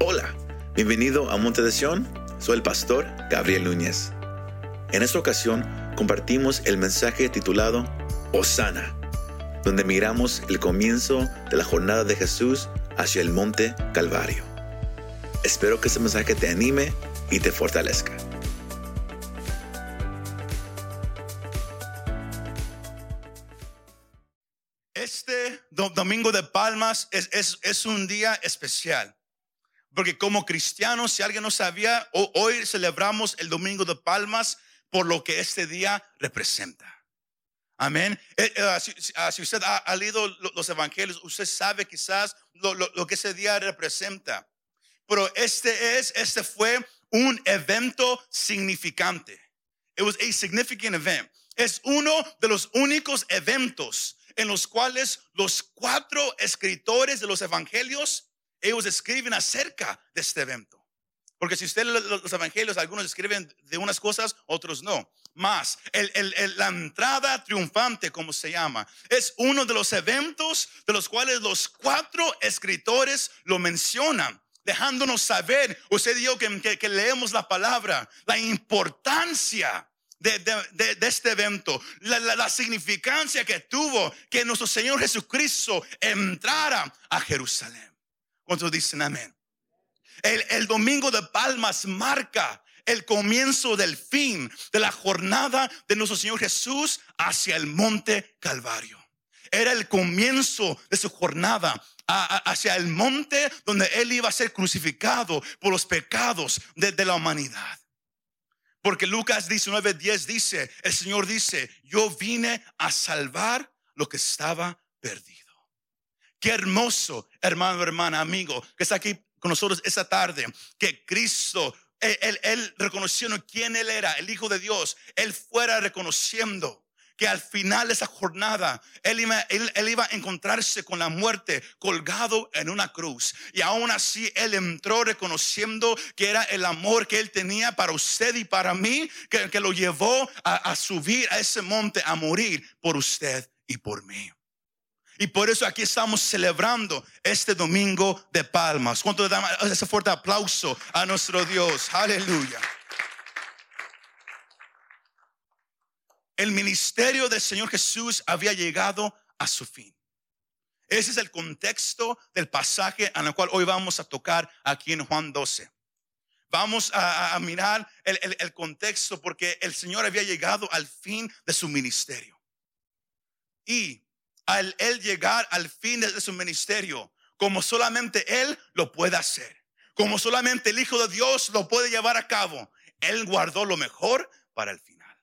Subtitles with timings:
[0.00, 0.34] Hola,
[0.74, 2.08] bienvenido a Monte de Sion.
[2.38, 4.12] Soy el pastor Gabriel Núñez.
[4.92, 5.64] En esta ocasión
[5.96, 7.84] compartimos el mensaje titulado
[8.32, 8.94] Osana,
[9.64, 14.42] donde miramos el comienzo de la jornada de Jesús hacia el monte Calvario.
[15.44, 16.92] Espero que este mensaje te anime
[17.30, 18.12] y te fortalezca.
[24.94, 29.16] Este do- domingo de palmas es, es- es un día especial.
[29.94, 34.58] Porque como cristianos, si alguien no sabía, ho- hoy celebramos el domingo de palmas
[34.90, 36.96] por lo que este día representa.
[37.76, 38.18] Amén.
[38.36, 42.36] Eh, eh, si, si- ah, si usted ha, leído lo- los evangelios, usted sabe quizás
[42.54, 44.46] lo que ese día representa.
[45.06, 46.78] Pero este es, este fue
[47.10, 49.40] un evento significante.
[49.96, 51.28] It was a significant event.
[51.56, 58.29] Es uno de los únicos eventos en los cuales los cuatro escritores de los evangelios,
[58.60, 60.78] ellos escriben acerca de este evento.
[61.38, 65.10] Porque si usted los los evangelios, algunos escriben de unas cosas, otros no.
[65.34, 70.68] Más, el- el- el- la entrada triunfante, como se llama, es uno de los eventos
[70.86, 77.32] de los cuales los cuatro escritores lo mencionan, dejándonos saber, usted dijo que, que- leemos
[77.32, 84.66] la palabra, la importancia de este evento, la, la- la significancia que tuvo que nuestro
[84.66, 87.89] Señor Jesucristo entrara a Jerusalén.
[88.50, 89.32] ¿Cuántos dicen amén?
[90.24, 96.40] El, domingo de palmas marca el comienzo del fin de la jornada de nuestro Señor
[96.40, 98.98] Jesús hacia el monte Calvario.
[99.52, 105.40] Era el comienzo de su jornada hacia el monte donde Él iba a ser crucificado
[105.60, 107.78] por los pecados de, de la humanidad.
[108.82, 115.49] Porque Lucas 19:10 dice, el Señor dice, yo vine a salvar lo que estaba perdido.
[116.40, 120.46] Qué hermoso, hermano, hermana, amigo, que está aquí con nosotros esta tarde,
[120.78, 125.80] que Cristo, él, él, él reconociendo quién Él era, el Hijo de Dios, Él fuera
[125.80, 131.10] reconociendo que al final de esa jornada, él iba, él- iba a encontrarse con la
[131.10, 133.34] muerte colgado en una cruz.
[133.52, 138.34] Y aún así, Él entró reconociendo que era el amor que Él tenía para usted
[138.36, 143.46] y para mí, que, lo llevó a subir a ese monte, a morir por usted
[143.66, 144.32] y por mí.
[145.22, 149.02] Y por eso aquí estamos celebrando este domingo de palmas.
[149.02, 151.92] ¿Cuánto le damos ese fuerte aplauso a nuestro Dios?
[151.92, 152.58] Aleluya.
[156.38, 159.94] El ministerio del Señor Jesús había llegado a su fin.
[160.88, 165.04] Ese es el contexto del pasaje en el cual hoy vamos a tocar aquí en
[165.04, 165.70] Juan 12.
[166.48, 171.52] Vamos a, mirar el, el- el contexto porque el Señor había llegado al fin de
[171.52, 172.40] su ministerio.
[173.66, 174.02] Y
[174.52, 180.18] al él llegar al fin de su ministerio, como solamente él lo puede hacer, como
[180.18, 184.72] solamente el Hijo de Dios lo puede llevar a cabo, él guardó lo mejor para
[184.72, 185.16] el final.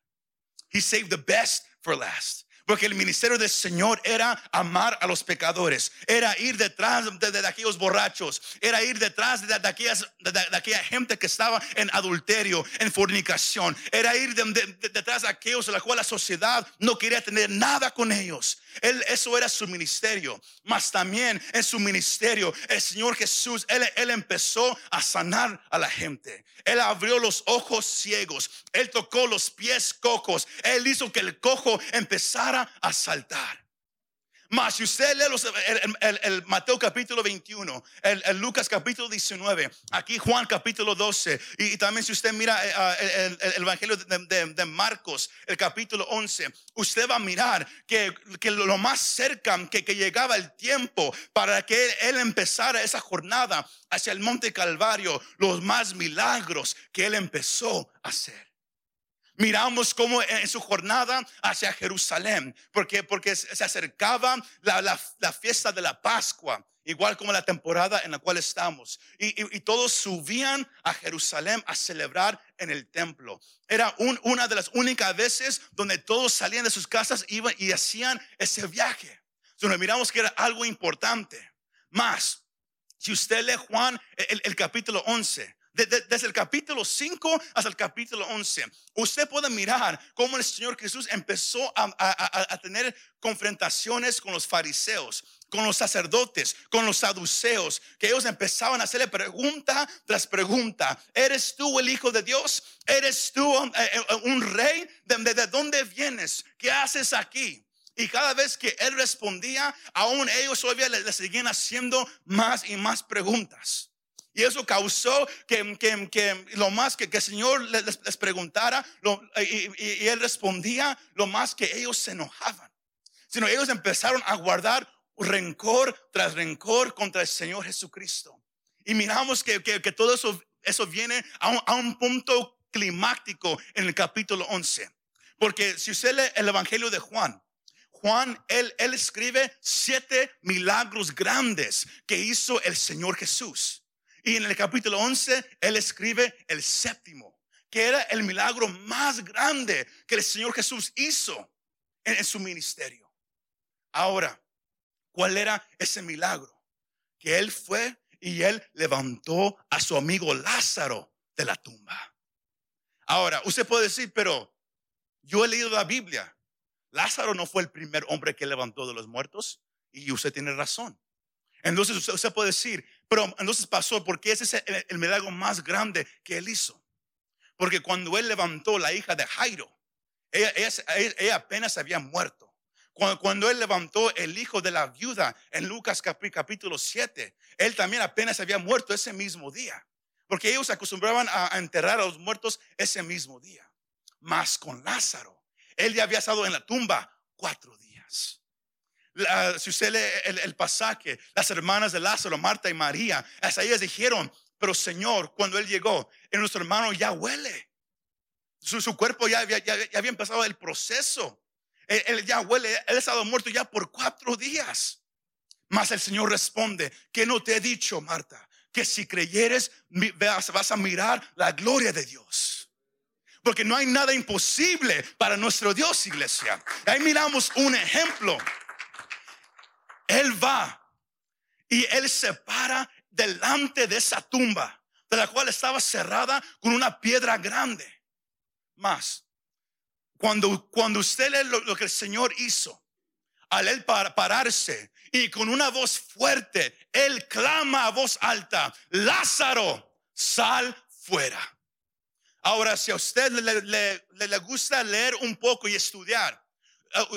[0.70, 2.47] He saved the best for last.
[2.68, 7.78] Porque el ministerio del Señor era amar a los pecadores, era ir detrás de, aquellos
[7.78, 13.76] borrachos, era ir detrás de, aquellas, de, aquella gente que estaba en adulterio, en fornicación,
[13.92, 17.22] era ir de- de- de- detrás de aquellos a la cual la sociedad no quería
[17.22, 18.60] tener nada con ellos.
[18.82, 20.40] Él, eso era su ministerio.
[20.64, 25.90] Mas también en su ministerio, el Señor Jesús, él, él empezó a sanar a la
[25.90, 26.44] gente.
[26.66, 28.50] Él abrió los ojos ciegos.
[28.74, 30.48] Él tocó los pies cojos.
[30.64, 33.68] Él hizo que el cojo empezara a saltar.
[34.50, 35.46] Mas si usted lee los-
[36.24, 42.14] el, Mateo capítulo 21, el, Lucas capítulo 19, aquí Juan capítulo 12, y, también si
[42.14, 43.10] usted mira eh, ah, el,
[43.42, 48.78] el- el Evangelio de, Marcos, el capítulo 11, usted va a mirar que, que lo
[48.78, 54.22] más cerca que, que llegaba el tiempo para que él empezara esa jornada hacia el
[54.22, 58.47] monte Calvario, los más milagros que él empezó a hacer.
[59.38, 65.72] Miramos cómo en su jornada hacia Jerusalén, porque, porque se acercaba la, la- la fiesta
[65.72, 69.00] de la Pascua, igual como la temporada en la cual estamos.
[69.20, 73.40] Y, y- y todos subían a Jerusalén a celebrar en el templo.
[73.68, 77.72] Era un- una de las únicas veces donde todos salían de sus casas iban y
[77.72, 79.22] hacían ese viaje.
[79.52, 81.52] Entonces miramos que era algo importante.
[81.92, 82.44] Más,
[82.98, 87.70] si usted lee Juan, el, el capítulo 11, de- de- desde el capítulo 5 hasta
[87.70, 88.66] el capítulo 11,
[88.96, 95.64] usted puede mirar cómo el Señor Jesús empezó a, tener confrontaciones con los fariseos, con
[95.66, 101.00] los sacerdotes, con los saduceos, que ellos empezaban a hacerle pregunta tras pregunta.
[101.14, 102.64] ¿Eres tú el Hijo de Dios?
[102.86, 104.88] ¿Eres tú eh, eh, un rey?
[105.06, 106.44] ¿De, de- de dónde vienes?
[106.58, 107.64] ¿Qué haces aquí?
[107.96, 112.76] Y cada vez que él respondía, aún ellos todavía le, le seguían haciendo más y
[112.78, 113.90] más preguntas.
[114.38, 118.86] Y eso causó que, que, que lo más que, que el Señor les, les preguntara
[119.36, 122.72] y, y Él respondía, lo más que ellos se enojaban.
[123.28, 124.88] Sino ellos empezaron a guardar
[125.18, 128.40] rencor tras rencor contra el Señor Jesucristo.
[128.86, 133.60] Y miramos que, que, que todo eso, eso viene a un, a un, punto climático
[133.74, 134.88] en el capítulo 11.
[135.40, 137.42] Porque si usted lee el Evangelio de Juan,
[137.90, 143.82] Juan, él, él escribe siete milagros grandes que hizo el Señor Jesús.
[144.28, 147.40] Y en el capítulo 11, él escribe el séptimo,
[147.70, 151.50] que era el milagro más grande que el Señor Jesús hizo
[152.04, 153.10] en, su ministerio.
[153.94, 154.38] Ahora,
[155.14, 156.62] ¿cuál era ese milagro?
[157.18, 162.14] Que él fue y él levantó a su amigo Lázaro de la tumba.
[163.06, 164.54] Ahora, usted puede decir, pero
[165.22, 166.38] yo he leído la Biblia.
[166.92, 169.62] Lázaro no fue el primer hombre que levantó de los muertos
[169.94, 171.00] y usted tiene razón.
[171.64, 176.08] Entonces usted puede decir, pero entonces pasó porque ese es el, el, milagro más grande
[176.24, 176.82] que él hizo.
[177.56, 179.72] Porque cuando él levantó la hija de Jairo,
[180.32, 182.54] ella, ella, ella apenas había muerto.
[182.94, 188.02] Cuando, cuando, él levantó el hijo de la viuda en Lucas capítulo 7, él también
[188.02, 189.88] apenas había muerto ese mismo día.
[190.28, 193.70] Porque ellos acostumbraban a, enterrar a los muertos ese mismo día.
[194.20, 195.42] Más con Lázaro,
[195.76, 198.37] él ya había estado en la tumba cuatro días.
[199.60, 204.32] Si usted lee el, pasaje, las hermanas de Lázaro, Marta y María, hasta ellas dijeron,
[204.60, 207.70] pero Señor, cuando Él llegó, en nuestro hermano ya huele.
[208.60, 211.42] Su, cuerpo ya, ya, había empezado el proceso.
[211.88, 215.02] Él, él, ya huele, Él ha estado muerto ya por cuatro días.
[215.70, 220.78] Mas el Señor responde, que no te he dicho, Marta, que si creyeres vas a
[220.78, 222.70] mirar la gloria de Dios.
[223.42, 226.62] Porque no hay nada imposible para nuestro Dios, iglesia.
[226.86, 228.38] Ahí miramos un ejemplo.
[230.08, 230.82] Él va
[231.70, 237.00] y él se para delante de esa tumba, de la cual estaba cerrada con una
[237.00, 237.86] piedra grande.
[238.76, 239.26] Más,
[240.18, 242.84] cuando, cuando usted lee lo, que el Señor hizo,
[243.50, 250.76] al él pararse y con una voz fuerte, él clama a voz alta, Lázaro, sal
[250.90, 251.40] fuera.
[252.42, 256.42] Ahora, si a usted le, le, le, gusta leer un poco y estudiar,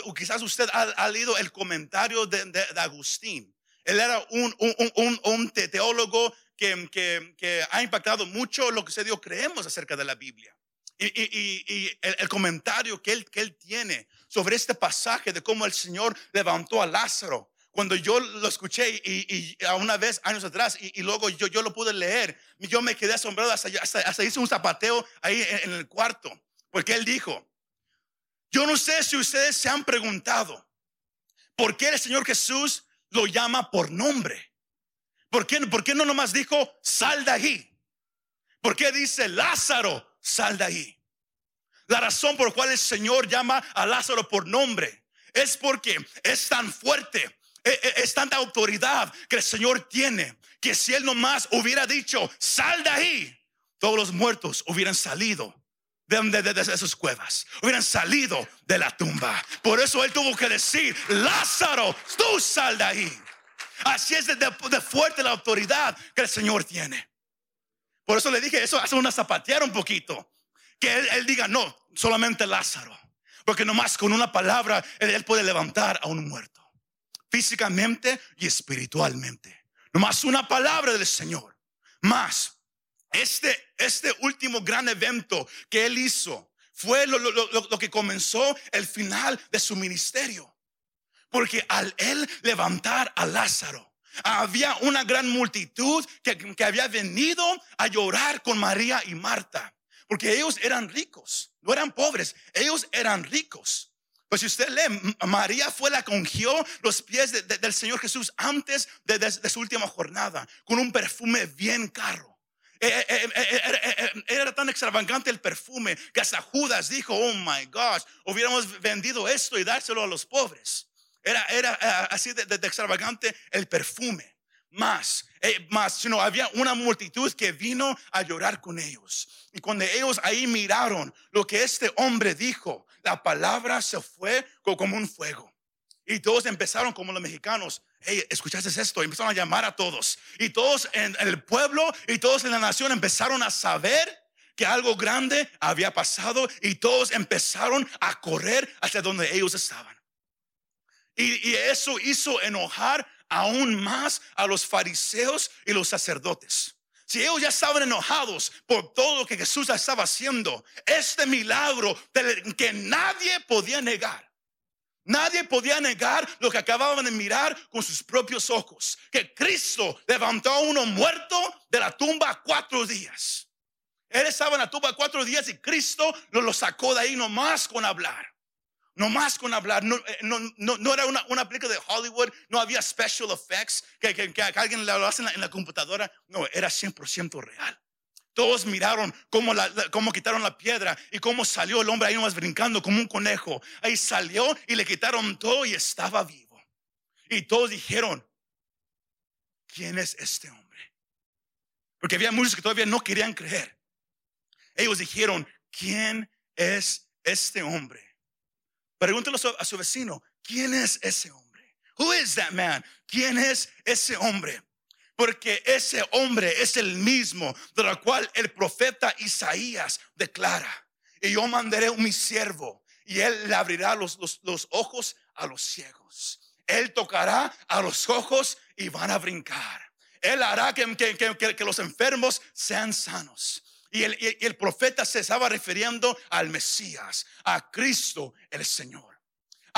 [0.05, 3.55] o quizás usted ha, ha leído el comentario de, de, de, Agustín.
[3.85, 8.93] Él era un, un, un, un teólogo que, que, que, ha impactado mucho lo que
[8.93, 10.55] se dio, creemos acerca de la Biblia.
[10.99, 15.43] Y, y, y el, el, comentario que él, que él tiene sobre este pasaje de
[15.43, 20.21] cómo el Señor levantó a Lázaro cuando yo lo escuché y, y, a una vez
[20.25, 23.69] años atrás y, y, luego yo, yo lo pude leer, yo me quedé asombrado, hasta,
[23.81, 26.31] hasta, hasta hice un zapateo ahí en, en el cuarto,
[26.71, 27.50] porque él dijo,
[28.51, 30.69] yo no sé si ustedes se han preguntado
[31.57, 34.53] por qué el Señor Jesús lo llama por nombre.
[35.31, 37.79] ¿Por qué, por qué no nomás dijo, sal de ahí?
[38.61, 41.03] ¿Por qué dice, Lázaro, sal de ahí?
[41.87, 46.73] La razón por cual el Señor llama a Lázaro por nombre es porque es tan
[46.73, 52.83] fuerte es tanta autoridad que el Señor tiene que si Él nomás hubiera dicho, sal
[52.85, 53.39] de ahí,
[53.79, 55.55] todos los muertos hubieran salido
[56.11, 59.43] de, sus cuevas, hubieran salido de la tumba.
[59.63, 63.23] Por eso Él tuvo que decir, Lázaro, tú sal de ahí.
[63.85, 67.09] Así es de, fuerte la autoridad que el Señor tiene.
[68.05, 70.33] Por eso le dije, eso hace una zapatear un poquito.
[70.81, 72.99] Que él, diga, no, solamente Lázaro.
[73.45, 76.61] Porque nomás con una palabra él, él puede levantar a un muerto
[77.31, 79.67] físicamente y espiritualmente.
[79.93, 81.57] Nomás una palabra del Señor.
[82.03, 82.60] Más,
[83.13, 88.57] este, este último gran evento que él hizo fue lo, lo, lo, lo, que comenzó
[88.73, 90.57] el final de su ministerio.
[91.29, 97.45] Porque al él levantar a Lázaro, había una gran multitud que, que había venido
[97.79, 99.75] a llorar con María y Marta.
[100.09, 103.93] Porque ellos eran ricos, no eran pobres, ellos eran ricos.
[104.29, 106.53] Pues si usted lee, María fue la que ungió
[106.83, 110.93] los pies de, de, del Señor Jesús antes de, de, su última jornada, con un
[110.93, 112.40] perfume bien caro.
[112.83, 118.03] Eh, eh, eh, era tan extravagante el perfume que hasta Judas dijo, oh my gosh,
[118.25, 120.89] hubiéramos vendido esto y dárselo a los pobres.
[121.23, 121.75] Era, era
[122.07, 124.35] así de, extravagante el perfume.
[124.73, 125.27] Más,
[125.69, 129.29] más, sino había una multitud que vino a llorar con ellos.
[129.53, 134.97] Y cuando ellos ahí miraron lo que este hombre dijo, la palabra se fue como
[134.97, 135.53] un fuego.
[136.07, 137.83] Y todos empezaron como los mexicanos.
[138.03, 139.03] Hey, ¿escuchaste esto?
[139.03, 140.19] Empezaron a llamar a todos.
[140.39, 144.19] Y todos en el pueblo y todos en la nación empezaron a saber
[144.57, 149.97] que algo grande había pasado y todos empezaron a correr hacia donde ellos estaban.
[151.15, 156.75] Y, y eso hizo enojar aún más a los fariseos y los sacerdotes.
[157.11, 161.99] Si ellos ya estaban enojados por todo lo que Jesús estaba haciendo, este milagro
[162.57, 164.30] que nadie podía negar.
[165.11, 170.53] Nadie podía negar lo que acababan de mirar con sus propios ojos, que Cristo levantó
[170.53, 171.37] a uno muerto
[171.69, 173.49] de la tumba cuatro días.
[174.09, 177.85] Él estaba en la tumba cuatro días y Cristo lo, sacó de ahí nomás con
[177.85, 178.25] hablar.
[178.95, 182.81] No más con hablar, no, eh, no, era una, una, película de Hollywood, no había
[182.81, 187.80] special effects que, que, alguien lo hace en la, computadora, no, era 100% real.
[188.41, 192.35] Todos miraron cómo, la, cómo quitaron la piedra y cómo salió el hombre ahí nomás
[192.35, 193.61] brincando como un conejo.
[193.83, 196.59] Ahí salió y le quitaron todo y estaba vivo.
[197.29, 198.27] Y todos dijeron,
[199.67, 200.81] ¿quién es este hombre?
[201.99, 203.77] Porque había muchos que todavía no querían creer.
[204.75, 208.17] Ellos dijeron, ¿quién es este hombre?
[208.97, 211.77] Pregúntelo a su vecino, ¿quién es ese hombre?
[211.99, 212.83] Who is that man?
[213.07, 214.63] ¿Quién es ese hombre?
[215.21, 220.87] Porque ese hombre es el mismo de la cual el profeta Isaías declara.
[221.21, 226.41] Y yo mandaré mi siervo y él le abrirá los, los, ojos a los ciegos.
[226.67, 229.93] Él tocará a los ojos y van a brincar.
[230.23, 233.63] Él hará que, que, que los enfermos sean sanos.
[233.91, 239.10] Y el, profeta se estaba refiriendo al Mesías, a Cristo el Señor.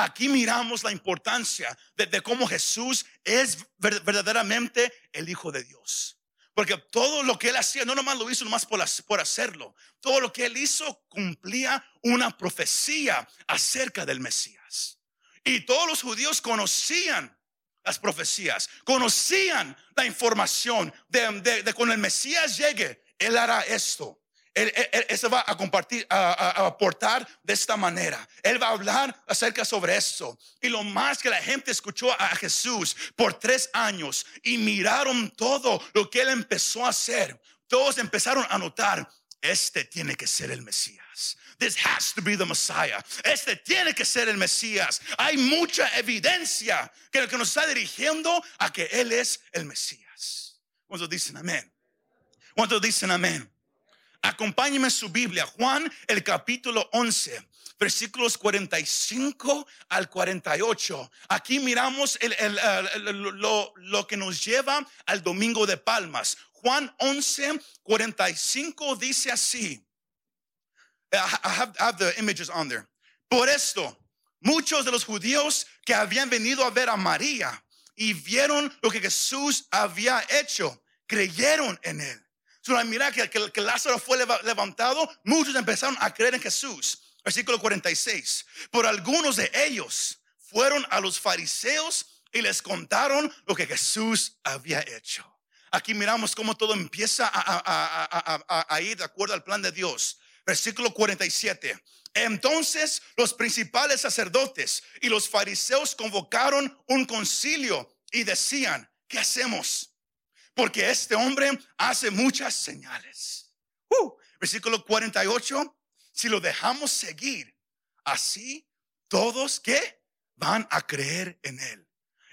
[0.03, 6.19] Aquí miramos la importancia de, cómo Jesús es verdaderamente el Hijo de Dios.
[6.53, 10.19] Porque todo lo que él hacía, no nomás lo hizo nomás por, por hacerlo, todo
[10.19, 14.99] lo que él hizo cumplía una profecía acerca del Mesías.
[15.43, 17.35] Y todos los judíos conocían
[17.83, 24.22] las profecías, conocían la información de, de cuando el Mesías llegue, él hará esto.
[24.53, 28.27] Él, se va a compartir, a, aportar de esta manera.
[28.43, 30.37] Él va a hablar acerca sobre esto.
[30.61, 35.81] Y lo más que la gente escuchó a Jesús por tres años y miraron todo
[35.93, 39.09] lo que él empezó a hacer, todos empezaron a notar,
[39.41, 41.37] este tiene que ser el Mesías.
[41.57, 43.03] This has to be the Messiah.
[43.23, 45.01] Este tiene que ser el Mesías.
[45.17, 50.61] Hay mucha evidencia que, que nos está dirigiendo a que Él es el Mesías.
[50.85, 51.71] ¿Cuántos dicen amén?
[52.55, 53.52] ¿Cuántos dicen amén?
[54.23, 61.11] Acompáñenme su Biblia, Juan, el capítulo 11 versículos 45 al 48.
[61.27, 62.17] Aquí miramos
[63.01, 66.37] lo, que nos lleva al domingo de palmas.
[66.51, 69.85] Juan 11, 45 dice así.
[71.11, 72.87] I have the images on there.
[73.27, 73.97] Por esto,
[74.39, 77.63] muchos de los judíos que habían venido a ver a María
[77.95, 82.25] y vieron lo que Jesús había hecho, creyeron en él.
[82.85, 86.99] Mira que, que, Lázaro fue levantado, muchos empezaron a creer en Jesús.
[87.23, 88.45] Versículo 46.
[88.71, 94.81] Por algunos de ellos fueron a los fariseos y les contaron lo que Jesús había
[94.81, 95.29] hecho.
[95.71, 100.19] Aquí miramos cómo todo empieza a, a, ir de acuerdo al plan de Dios.
[100.45, 101.81] Versículo 47.
[102.13, 109.92] Entonces los principales sacerdotes y los fariseos convocaron un concilio y decían, ¿qué hacemos?
[110.53, 113.53] Porque este hombre hace muchas señales.
[113.89, 115.77] Uh, versículo 48,
[116.11, 117.55] si lo dejamos seguir,
[118.03, 118.67] así
[119.07, 120.03] todos que
[120.35, 121.87] van a creer en él.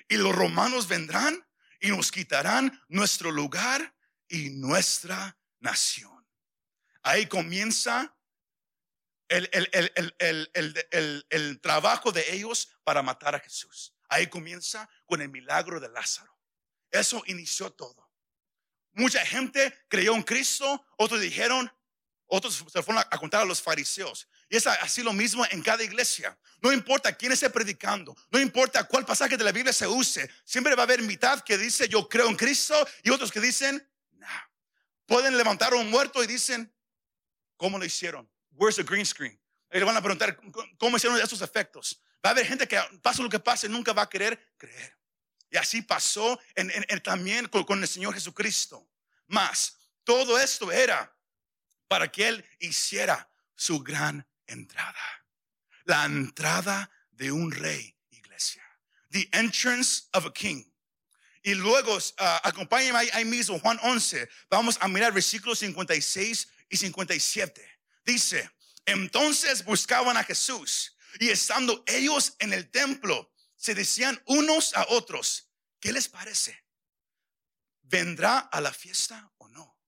[0.08, 1.46] Y los romanos vendrán
[1.80, 3.94] y nos quitarán nuestro lugar
[4.28, 6.26] y nuestra nación.
[7.02, 8.16] Ahí comienza
[9.28, 9.48] el,
[11.30, 13.94] el, trabajo de ellos para matar a Jesús.
[14.08, 16.36] Ahí comienza con el milagro de Lázaro.
[16.90, 18.09] Eso inició todo.
[18.92, 21.70] Mucha gente creyó en Cristo, otros dijeron,
[22.26, 24.28] otros se fueron a contar a los fariseos.
[24.48, 26.36] Y es así lo mismo en cada iglesia.
[26.60, 30.74] No importa quién esté predicando, no importa cuál pasaje de la Biblia se use, siempre
[30.74, 34.26] va a haber mitad que dice yo creo en Cristo y otros que dicen, no.
[35.06, 36.72] Pueden levantar a un muerto y dicen,
[37.56, 38.30] ¿cómo lo hicieron?
[38.52, 39.40] Where's the green screen?
[39.72, 40.38] Y le van a preguntar,
[40.78, 42.00] ¿cómo hicieron esos efectos?
[42.24, 44.99] Va a haber gente que pase lo que pase, nunca va a querer creer.
[45.50, 46.70] Y así pasó en,
[47.02, 48.88] también con, el Señor Jesucristo.
[49.26, 51.14] Mas todo esto era
[51.88, 55.24] para que Él hiciera su gran entrada.
[55.84, 58.62] La entrada de un rey, iglesia.
[59.10, 60.64] The entrance of a king.
[61.42, 64.28] Y luego, uh, acompáñenme ahí, mismo, Juan 11.
[64.50, 67.78] Vamos a mirar versículos 56 y 57.
[68.04, 68.50] Dice,
[68.84, 75.50] entonces buscaban a Jesús y estando ellos en el templo, se decían unos a otros,
[75.80, 76.64] ¿qué les parece?
[77.82, 79.78] ¿Vendrá a la fiesta o no?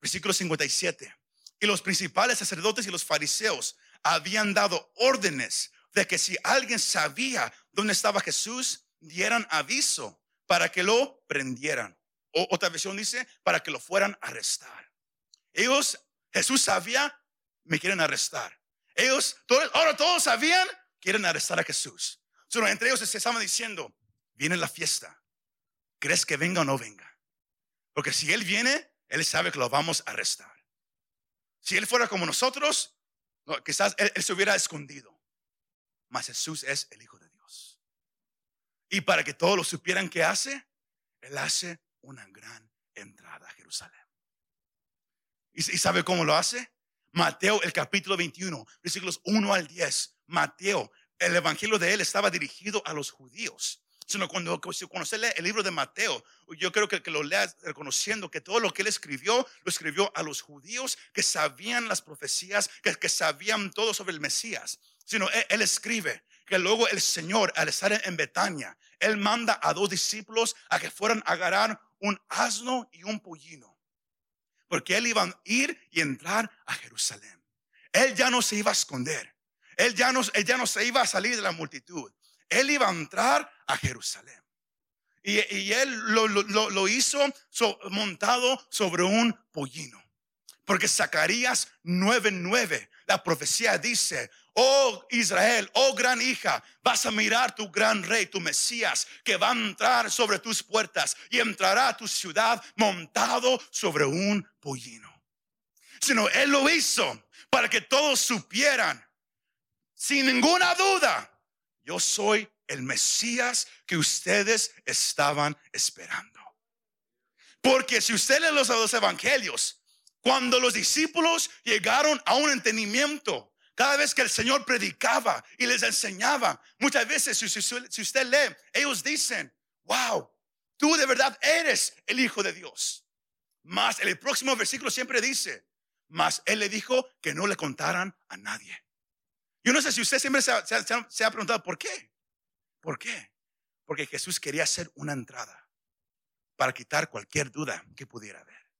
[0.00, 1.12] Versículo 57.
[1.58, 7.52] Y los principales sacerdotes y los fariseos habían dado órdenes de que si alguien sabía
[7.72, 11.98] dónde estaba Jesús, dieran aviso para que lo prendieran.
[12.30, 14.92] O, otra versión dice, para que lo fueran a arrestar.
[15.52, 15.98] Ellos,
[16.32, 17.20] Jesús sabía,
[17.64, 18.56] me quieren arrestar.
[18.94, 20.68] Ellos, todos, ahora todos sabían,
[21.00, 22.20] quieren arrestar a Jesús.
[22.52, 23.94] Entre ellos se estaban diciendo,
[24.34, 25.22] viene la fiesta.
[25.98, 27.18] ¿Crees que venga o no venga?
[27.92, 30.52] Porque si Él viene, Él sabe que lo vamos a arrestar.
[31.60, 32.96] Si Él fuera como nosotros,
[33.64, 35.20] quizás él, se hubiera escondido.
[36.08, 37.80] Mas Jesús es el Hijo de Dios.
[38.88, 40.66] Y para que todos lo supieran que hace,
[41.20, 44.00] Él hace una gran entrada a Jerusalén.
[45.52, 46.72] ¿Y, sabe cómo lo hace?
[47.12, 50.16] Mateo, el capítulo 21, versículos 1 al 10.
[50.26, 53.80] Mateo, el evangelio de él estaba dirigido a los judíos.
[54.06, 56.24] Sino cuando, cuando lee el libro de Mateo,
[56.58, 60.10] yo creo que, que lo lea reconociendo que todo lo que él escribió, lo escribió
[60.16, 64.80] a los judíos que sabían las profecías, que, sabían todo sobre el Mesías.
[65.04, 69.88] Sino él, escribe que luego el Señor, al estar en Betania, él manda a dos
[69.88, 73.78] discípulos a que fueran a agarrar un asno y un pollino.
[74.66, 77.40] Porque él iba a ir y entrar a Jerusalén.
[77.92, 79.36] Él ya no se iba a esconder.
[79.80, 82.12] Él ya no, se iba a salir de la multitud.
[82.50, 84.38] Él iba a entrar a Jerusalén.
[85.22, 87.18] Y, él lo, hizo
[87.90, 90.02] montado sobre un pollino.
[90.66, 97.70] Porque Zacarías 9:9, la profecía dice, oh Israel, oh gran hija, vas a mirar tu
[97.70, 102.06] gran rey, tu Mesías, que va a entrar sobre tus puertas y entrará a tu
[102.06, 105.10] ciudad montado sobre un pollino.
[106.00, 109.04] Sino él lo hizo para que todos supieran,
[110.00, 111.30] sin ninguna duda,
[111.82, 116.40] yo soy el Mesías que ustedes estaban esperando.
[117.60, 119.82] Porque si usted lee los, evangelios,
[120.22, 125.82] cuando los discípulos llegaron a un entendimiento, cada vez que el Señor predicaba y les
[125.82, 130.30] enseñaba, muchas veces si, si usted lee, ellos dicen, wow,
[130.78, 133.06] tú de verdad eres el Hijo de Dios.
[133.64, 135.68] Más el próximo versículo siempre dice,
[136.08, 138.82] más Él le dijo que no le contaran a nadie.
[139.62, 142.10] Yo no sé si usted siempre se ha, preguntado por qué.
[142.80, 143.32] ¿Por qué?
[143.84, 145.68] Porque Jesús quería hacer una entrada
[146.56, 148.70] para quitar cualquier duda que pudiera haber.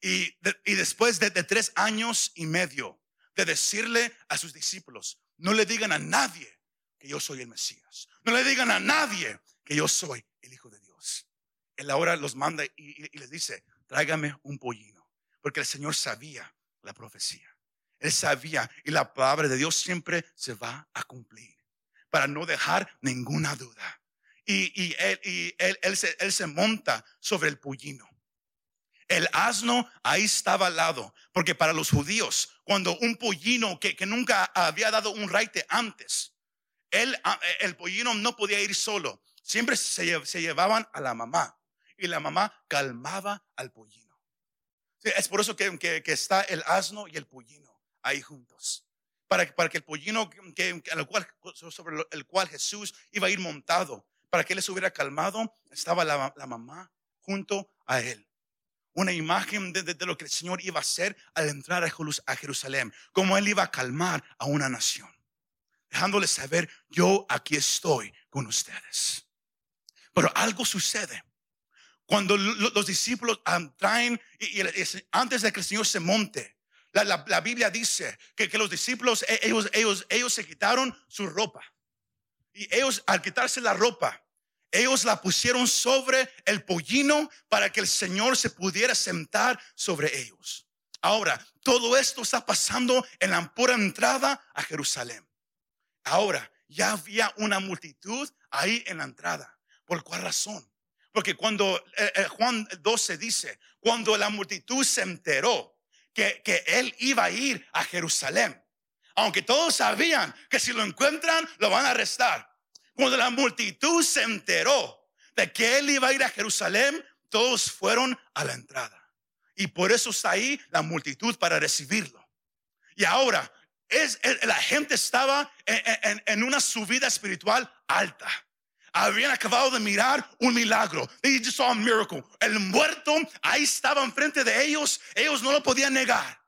[0.00, 0.36] Y,
[0.74, 3.00] después de, tres años y medio
[3.34, 6.60] de decirle a sus discípulos, no le digan a nadie
[6.98, 8.08] que yo soy el Mesías.
[8.24, 11.28] No le digan a nadie que yo soy el Hijo de Dios.
[11.76, 15.08] Él ahora los manda y, y les dice, tráigame un pollino,
[15.40, 17.51] porque el Señor sabía la profecía.
[18.02, 21.56] Él sabía y la palabra de Dios siempre se va a cumplir
[22.10, 24.00] para no dejar ninguna duda.
[24.44, 28.08] Y, él, se, monta sobre el pollino.
[29.06, 34.46] El asno ahí estaba al lado, porque para los judíos, cuando un pollino que, nunca
[34.46, 36.34] había dado un raite antes,
[36.90, 37.16] él,
[37.60, 40.04] el pollino no podía ir solo, siempre se,
[40.40, 41.56] llevaban a la mamá
[41.96, 44.20] y la mamá calmaba al pollino.
[45.04, 47.71] Es por eso que está el asno y el pollino
[48.02, 48.84] ahí juntos.
[49.28, 54.06] Para, para que el pollino que, cual, sobre el cual Jesús iba a ir montado,
[54.32, 58.26] para que él se hubiera calmado, estaba la, mamá junto a él.
[58.94, 63.36] Una imagen de, lo que el Señor iba a hacer al entrar a Jerusalén, como
[63.36, 65.10] él iba a calmar a una nación,
[65.90, 69.26] dejándole saber, yo aquí estoy con ustedes.
[70.14, 71.22] Pero algo sucede.
[72.06, 73.40] Cuando los discípulos
[73.76, 74.62] traen, y,
[75.10, 76.56] antes de que el Señor se monte,
[76.92, 81.62] la, Biblia dice que, que, los discípulos, e, ellos, ellos, ellos se quitaron su ropa.
[82.52, 84.22] Y ellos, al quitarse la ropa,
[84.70, 90.66] ellos la pusieron sobre el pollino para que el Señor se pudiera sentar sobre ellos.
[91.00, 95.28] Ahora, todo esto está pasando en la pura entrada a Jerusalén.
[96.04, 99.58] Ahora, ya había una multitud ahí en la entrada.
[99.84, 100.66] ¿Por cuál razón?
[101.12, 105.71] Porque cuando eh, eh, Juan 12 dice, cuando la multitud se enteró
[106.12, 108.60] que, él iba a ir a Jerusalén.
[109.14, 112.50] Aunque todos sabían que si lo encuentran, lo van a arrestar.
[112.94, 118.18] Cuando la multitud se enteró de que él iba a ir a Jerusalén, todos fueron
[118.34, 118.98] a la entrada.
[119.54, 122.26] Y por eso está ahí la multitud para recibirlo.
[122.96, 123.50] Y ahora,
[123.88, 128.28] es, la gente estaba en una subida espiritual alta
[128.92, 131.08] habían acabado de mirar un milagro.
[131.22, 132.22] They just saw a miracle.
[132.40, 135.00] El muerto ahí estaba enfrente de ellos.
[135.14, 136.38] Ellos no lo podían negar.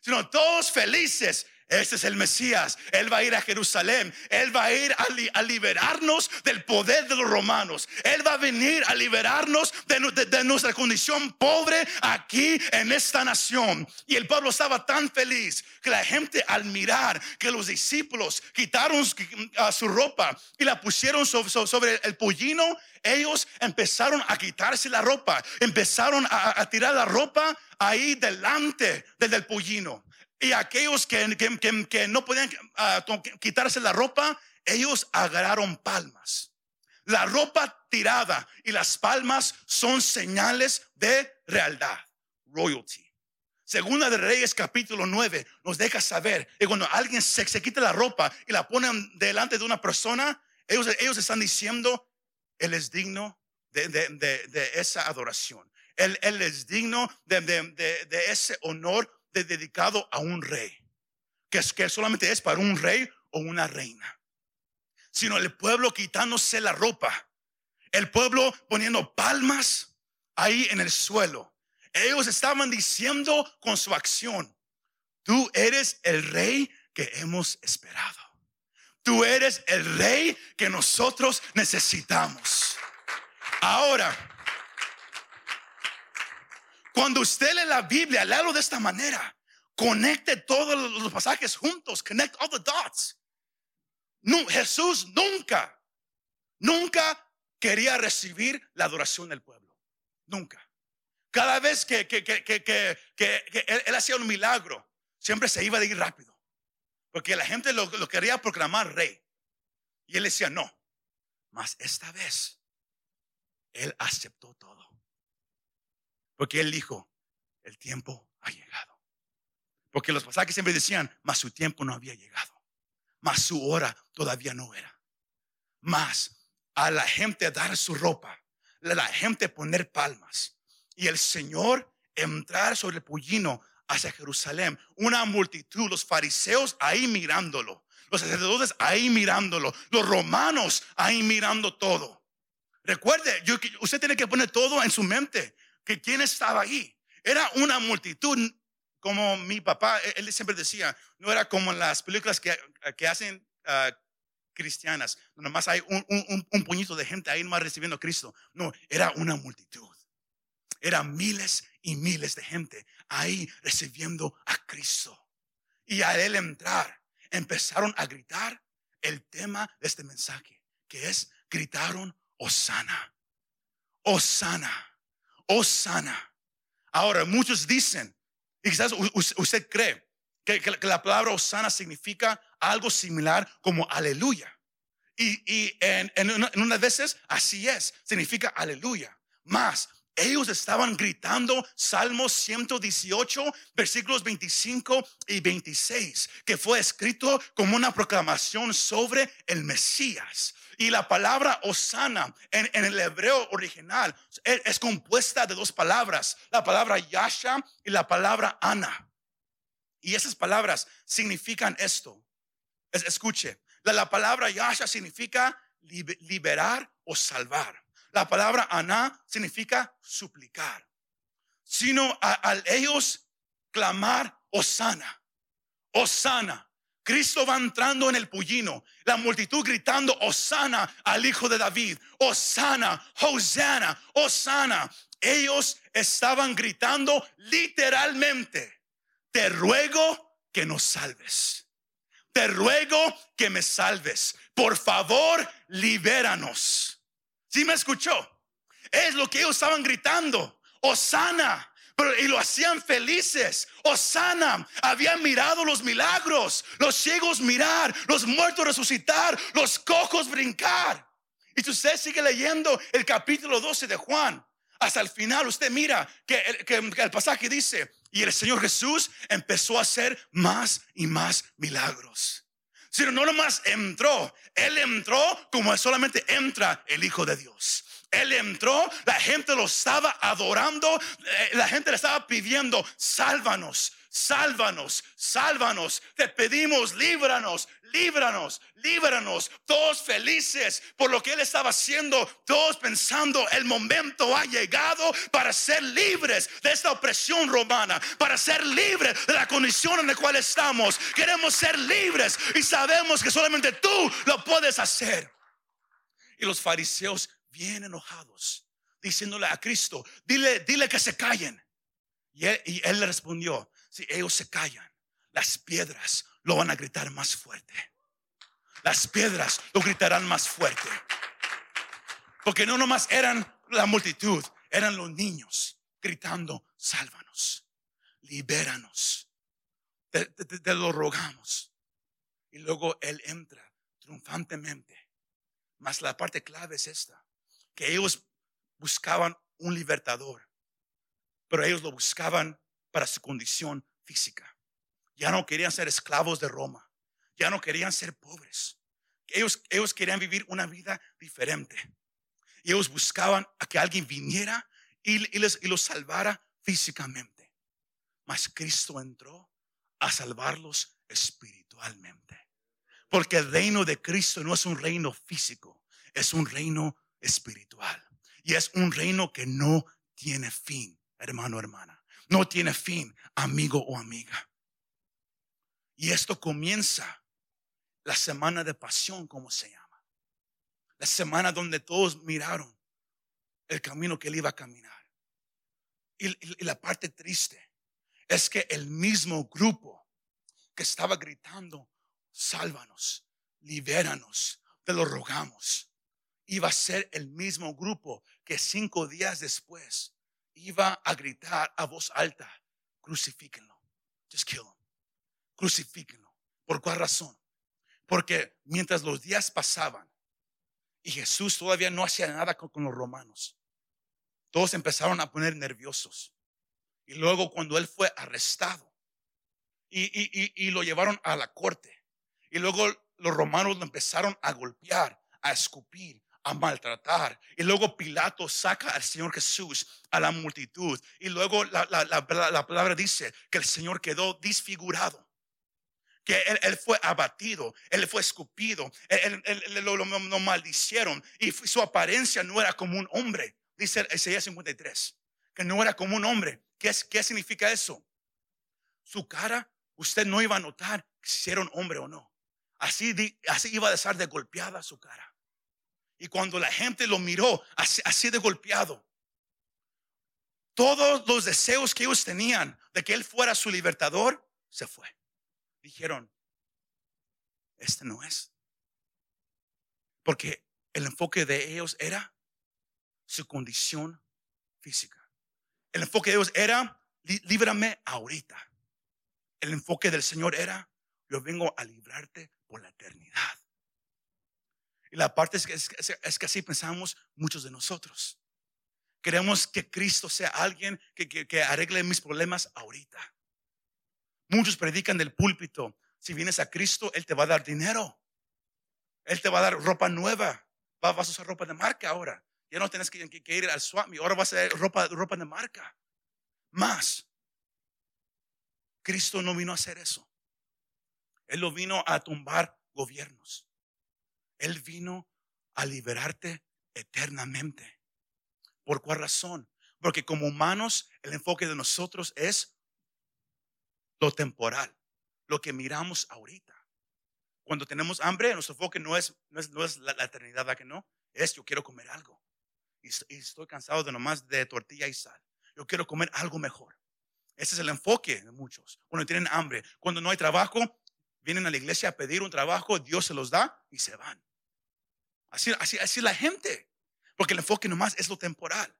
[0.00, 1.46] Sino todos felices.
[1.68, 2.78] Este es el Mesías.
[2.92, 4.14] Él va a ir a Jerusalén.
[4.30, 4.94] Él va a ir
[5.34, 7.88] a, liberarnos del poder de los romanos.
[8.04, 13.86] Él va a venir a liberarnos de, nuestra condición pobre aquí en esta nación.
[14.06, 19.04] Y el pueblo estaba tan feliz que la gente al mirar que los discípulos quitaron
[19.04, 25.42] su ropa y la pusieron sobre, el pollino, ellos empezaron a quitarse la ropa.
[25.58, 30.04] Empezaron a, tirar la ropa ahí delante del pollino.
[30.38, 31.36] Y aquellos que,
[31.88, 33.04] que, no podían ah,
[33.40, 36.52] quitarse la ropa, ellos agarraron palmas.
[37.04, 41.98] La ropa tirada y las palmas son señales de realidad,
[42.46, 43.06] royalty.
[43.64, 47.92] Segunda de Reyes capítulo 9 nos deja saber que cuando alguien se, se quita la
[47.92, 52.08] ropa y la ponen delante de una persona, ellos, ellos están diciendo,
[52.58, 55.70] Él es digno de, de, de, esa adoración.
[55.96, 57.46] Él, él es digno de,
[58.28, 59.10] ese honor
[59.44, 60.76] dedicado a un rey,
[61.50, 64.20] que, es, que solamente es para un rey o una reina,
[65.10, 67.28] sino el pueblo quitándose la ropa,
[67.92, 69.96] el pueblo poniendo palmas
[70.34, 71.54] ahí en el suelo.
[71.92, 74.54] Ellos estaban diciendo con su acción,
[75.22, 78.18] tú eres el rey que hemos esperado.
[79.02, 82.76] Tú eres el rey que nosotros necesitamos.
[83.60, 84.25] Ahora,
[86.96, 89.36] cuando usted lee la Biblia, léalo de esta manera.
[89.74, 92.02] Conecte todos los pasajes juntos.
[92.02, 93.20] Connect all the dots.
[94.22, 95.78] No, Jesús nunca,
[96.58, 97.30] nunca
[97.60, 99.78] quería recibir la adoración del pueblo.
[100.24, 100.58] Nunca.
[101.30, 105.98] Cada vez que, que, que, que él, hacía un milagro, siempre se iba de ir
[105.98, 106.34] rápido.
[107.10, 109.22] Porque la gente lo, lo quería proclamar rey.
[110.06, 110.74] Y él decía, no.
[111.50, 112.58] Mas esta vez,
[113.74, 114.95] él aceptó todo.
[116.36, 117.10] Porque él dijo,
[117.62, 118.98] el tiempo ha llegado.
[119.90, 122.62] Porque los pasajes siempre decían, mas su tiempo no había llegado.
[123.20, 125.00] Mas su hora todavía no era.
[125.80, 126.36] Mas
[126.74, 128.38] a la gente dar su ropa,
[128.82, 130.56] a la gente poner palmas
[130.94, 134.78] y el Señor entrar sobre el pollino hacia Jerusalén.
[134.96, 142.22] Una multitud, los fariseos ahí mirándolo, los sacerdotes ahí mirándolo, los romanos ahí mirando todo.
[142.84, 143.42] Recuerde,
[143.80, 146.94] usted tiene que poner todo en su mente que quién estaba ahí.
[147.22, 148.38] Era una multitud,
[149.00, 152.58] como mi papá, e-, él siempre decía, no era como las películas que,
[152.96, 153.92] que hacen uh,
[154.52, 158.34] cristianas, nomás hay un, puñito de gente ahí nomás recibiendo a Cristo.
[158.52, 159.88] No, era una multitud.
[160.80, 165.16] Eran miles y miles de gente ahí recibiendo a Cristo.
[165.84, 168.60] Y a él entrar, empezaron a gritar
[169.02, 173.14] el tema de este mensaje, que es, gritaron, Osana,
[174.02, 174.95] Osana.
[175.46, 176.32] Osana.
[176.92, 178.14] Ahora, muchos dicen,
[178.62, 178.92] y quizás
[179.36, 180.06] usted cree
[180.44, 184.52] que, la palabra Osana significa algo similar como aleluya.
[185.16, 189.18] Y, en, en, unas veces así es, significa aleluya.
[189.44, 197.92] Más, ellos estaban gritando Salmos 118, versículos 25 y 26, que fue escrito como una
[197.92, 200.54] proclamación sobre el Mesías.
[200.78, 206.98] Y la palabra Osana en, el hebreo original es, compuesta de dos palabras, la palabra
[206.98, 209.08] Yasha y la palabra Ana.
[210.00, 212.22] Y esas palabras significan esto.
[212.92, 217.82] escuche, la, palabra Yasha significa liberar o salvar.
[218.12, 220.86] La palabra Ana significa suplicar.
[221.62, 223.26] Sino al ellos
[223.70, 225.22] clamar Osana,
[225.92, 226.65] Osana.
[227.06, 233.00] Cristo va entrando en el pullino, la multitud gritando, Osana al hijo de David, Osana,
[233.20, 234.90] Hosanna, Osana.
[235.20, 238.82] Ellos estaban gritando literalmente,
[239.30, 241.68] te ruego que nos salves.
[242.32, 244.34] Te ruego que me salves.
[244.52, 247.00] Por favor, libéranos.
[247.46, 248.42] Si me escuchó?
[248.90, 250.60] Es lo que ellos estaban gritando.
[250.80, 253.66] Osana, pero, y lo hacían felices.
[253.82, 261.04] Osana, habían mirado los milagros, los ciegos mirar, los muertos resucitar, los cojos brincar.
[261.56, 264.44] Y si usted sigue leyendo el capítulo 12 de Juan,
[264.78, 269.82] hasta el final usted mira que el, pasaje dice, y el Señor Jesús empezó a
[269.82, 272.44] hacer más y más milagros.
[272.90, 277.85] Sino no nomás entró, Él entró como solamente entra el Hijo de Dios.
[278.10, 285.04] Él entró, la gente lo estaba adorando, eh, la gente le estaba pidiendo, sálvanos, sálvanos,
[285.16, 292.76] sálvanos, te pedimos, líbranos, líbranos, líbranos, todos felices por lo que Él estaba haciendo, todos
[292.78, 299.26] pensando, el momento ha llegado para ser libres de esta opresión romana, para ser libres
[299.26, 300.98] de la condición en la cual estamos.
[301.14, 305.30] Queremos ser libres y sabemos que solamente tú lo puedes hacer.
[306.38, 308.66] Y los fariseos bien enojados,
[309.00, 311.62] diciéndole a Cristo, dile, dile que se callen.
[312.32, 314.90] Y él, y él le respondió, si ellos se callan,
[315.32, 317.74] las piedras lo van a gritar más fuerte.
[318.82, 320.88] Las piedras lo gritarán más fuerte.
[322.44, 327.66] Porque no nomás eran la multitud, eran los niños gritando, sálvanos,
[328.22, 329.28] libéranos,
[330.10, 331.72] te, te lo rogamos.
[332.50, 335.10] Y luego Él entra triunfantemente.
[335.78, 337.25] Mas la parte clave es esta,
[337.76, 338.26] que ellos
[338.78, 340.48] buscaban un libertador,
[341.46, 342.58] pero ellos lo buscaban
[342.90, 344.56] para su condición física.
[345.14, 346.90] Ya no querían ser esclavos de Roma.
[347.36, 348.78] Ya no querían ser pobres.
[349.28, 351.76] Ellos, ellos querían vivir una vida diferente.
[352.62, 354.68] Y ellos buscaban a que alguien viniera
[355.02, 357.52] y, les, y los salvara físicamente.
[358.24, 359.50] Mas Cristo entró
[360.00, 362.48] a salvarlos espiritualmente.
[363.08, 368.02] Porque el reino de Cristo no es un reino físico, es un reino espiritual.
[368.42, 369.84] Y es un reino que no
[370.14, 371.96] tiene fin, hermano, hermana
[372.28, 374.50] no tiene fin, amigo o amiga.
[375.96, 377.24] Y esto comienza
[378.04, 380.04] la semana de pasión, como se llama.
[380.98, 382.74] La semana donde todos miraron
[383.68, 384.92] el camino que él iba a caminar.
[386.18, 387.70] Y, la parte triste
[388.28, 390.08] es que el mismo grupo
[390.74, 391.90] que estaba gritando,
[392.32, 393.26] sálvanos,
[393.60, 395.90] libéranos, te lo rogamos,
[396.46, 400.14] iba a ser el mismo grupo que cinco días después
[400.54, 402.50] iba a gritar a voz alta,
[403.00, 403.76] crucifíquenlo.
[404.30, 404.74] Just kill him.
[405.54, 406.34] Crucifíquenlo.
[406.64, 407.38] ¿Por cuál razón?
[408.06, 410.10] Porque mientras los días pasaban
[411.02, 413.56] y Jesús todavía no hacía nada con, los romanos,
[414.50, 416.34] todos empezaron a poner nerviosos.
[417.04, 418.92] Y luego cuando él fue arrestado
[419.88, 422.04] y, y, y, lo llevaron a la corte,
[422.50, 422.86] y luego
[423.18, 427.38] los romanos lo empezaron a golpear, a escupir, a maltratar.
[427.56, 430.98] Y luego Pilato saca al Señor Jesús a la multitud.
[431.18, 435.28] Y luego la, palabra dice que el Señor quedó disfigurado.
[436.24, 439.42] Que él, fue abatido, él fue escupido, él,
[439.84, 440.04] lo,
[440.40, 445.16] maldicieron y su apariencia no era como un hombre, dice Isaías 53,
[445.54, 446.64] que no era como un hombre.
[446.78, 448.04] ¿Qué, qué significa eso?
[449.04, 452.32] Su cara, usted no iba a notar si era un hombre o no.
[452.78, 455.35] Así, así iba a estar de golpeada su cara.
[456.18, 459.04] Y cuando la gente lo miró así, de golpeado,
[460.74, 465.08] todos los deseos que ellos tenían de que él fuera su libertador, se fue.
[465.82, 466.30] Dijeron,
[467.78, 468.52] este no es.
[470.22, 472.34] Porque el enfoque de ellos era
[473.26, 474.22] su condición
[474.80, 475.30] física.
[475.92, 478.70] El enfoque de ellos era, líbrame ahorita.
[479.60, 480.90] El enfoque del Señor era,
[481.28, 483.58] yo vengo a librarte por la eternidad.
[485.16, 488.38] La parte es que, es, que así pensamos muchos de nosotros.
[489.22, 493.34] Queremos que Cristo sea alguien que, que, arregle mis problemas ahorita.
[494.48, 495.96] Muchos predican del púlpito.
[496.18, 498.20] Si vienes a Cristo, Él te va a dar dinero.
[499.24, 500.68] Él te va a dar ropa nueva.
[501.00, 502.44] Vas a usar ropa de marca ahora.
[502.70, 504.18] Ya no tienes que, ir al Swami.
[504.18, 505.96] Ahora vas a usar ropa, ropa de marca.
[506.72, 507.26] Más.
[509.00, 510.28] Cristo no vino a hacer eso.
[511.46, 513.66] Él lo vino a tumbar gobiernos.
[514.58, 515.28] Él vino
[515.74, 516.64] a liberarte
[516.94, 518.00] eternamente.
[518.84, 519.68] ¿Por cuál razón?
[520.00, 522.76] Porque como humanos el enfoque de nosotros es
[524.20, 524.96] lo temporal,
[525.46, 526.74] lo que miramos ahorita.
[527.64, 531.06] Cuando tenemos hambre, nuestro enfoque no es, no es, la, eternidad, ¿verdad que no?
[531.34, 532.40] Es yo quiero comer algo.
[533.02, 535.40] Y estoy cansado de nomás de tortilla y sal.
[535.74, 536.96] Yo quiero comer algo mejor.
[537.56, 539.00] Ese es el enfoque de muchos.
[539.08, 541.00] Cuando tienen hambre, cuando no hay trabajo,
[541.42, 544.45] vienen a la iglesia a pedir un trabajo, Dios se los da y se van.
[545.56, 546.90] Así, la gente.
[547.36, 548.94] Porque el enfoque nomás es lo temporal.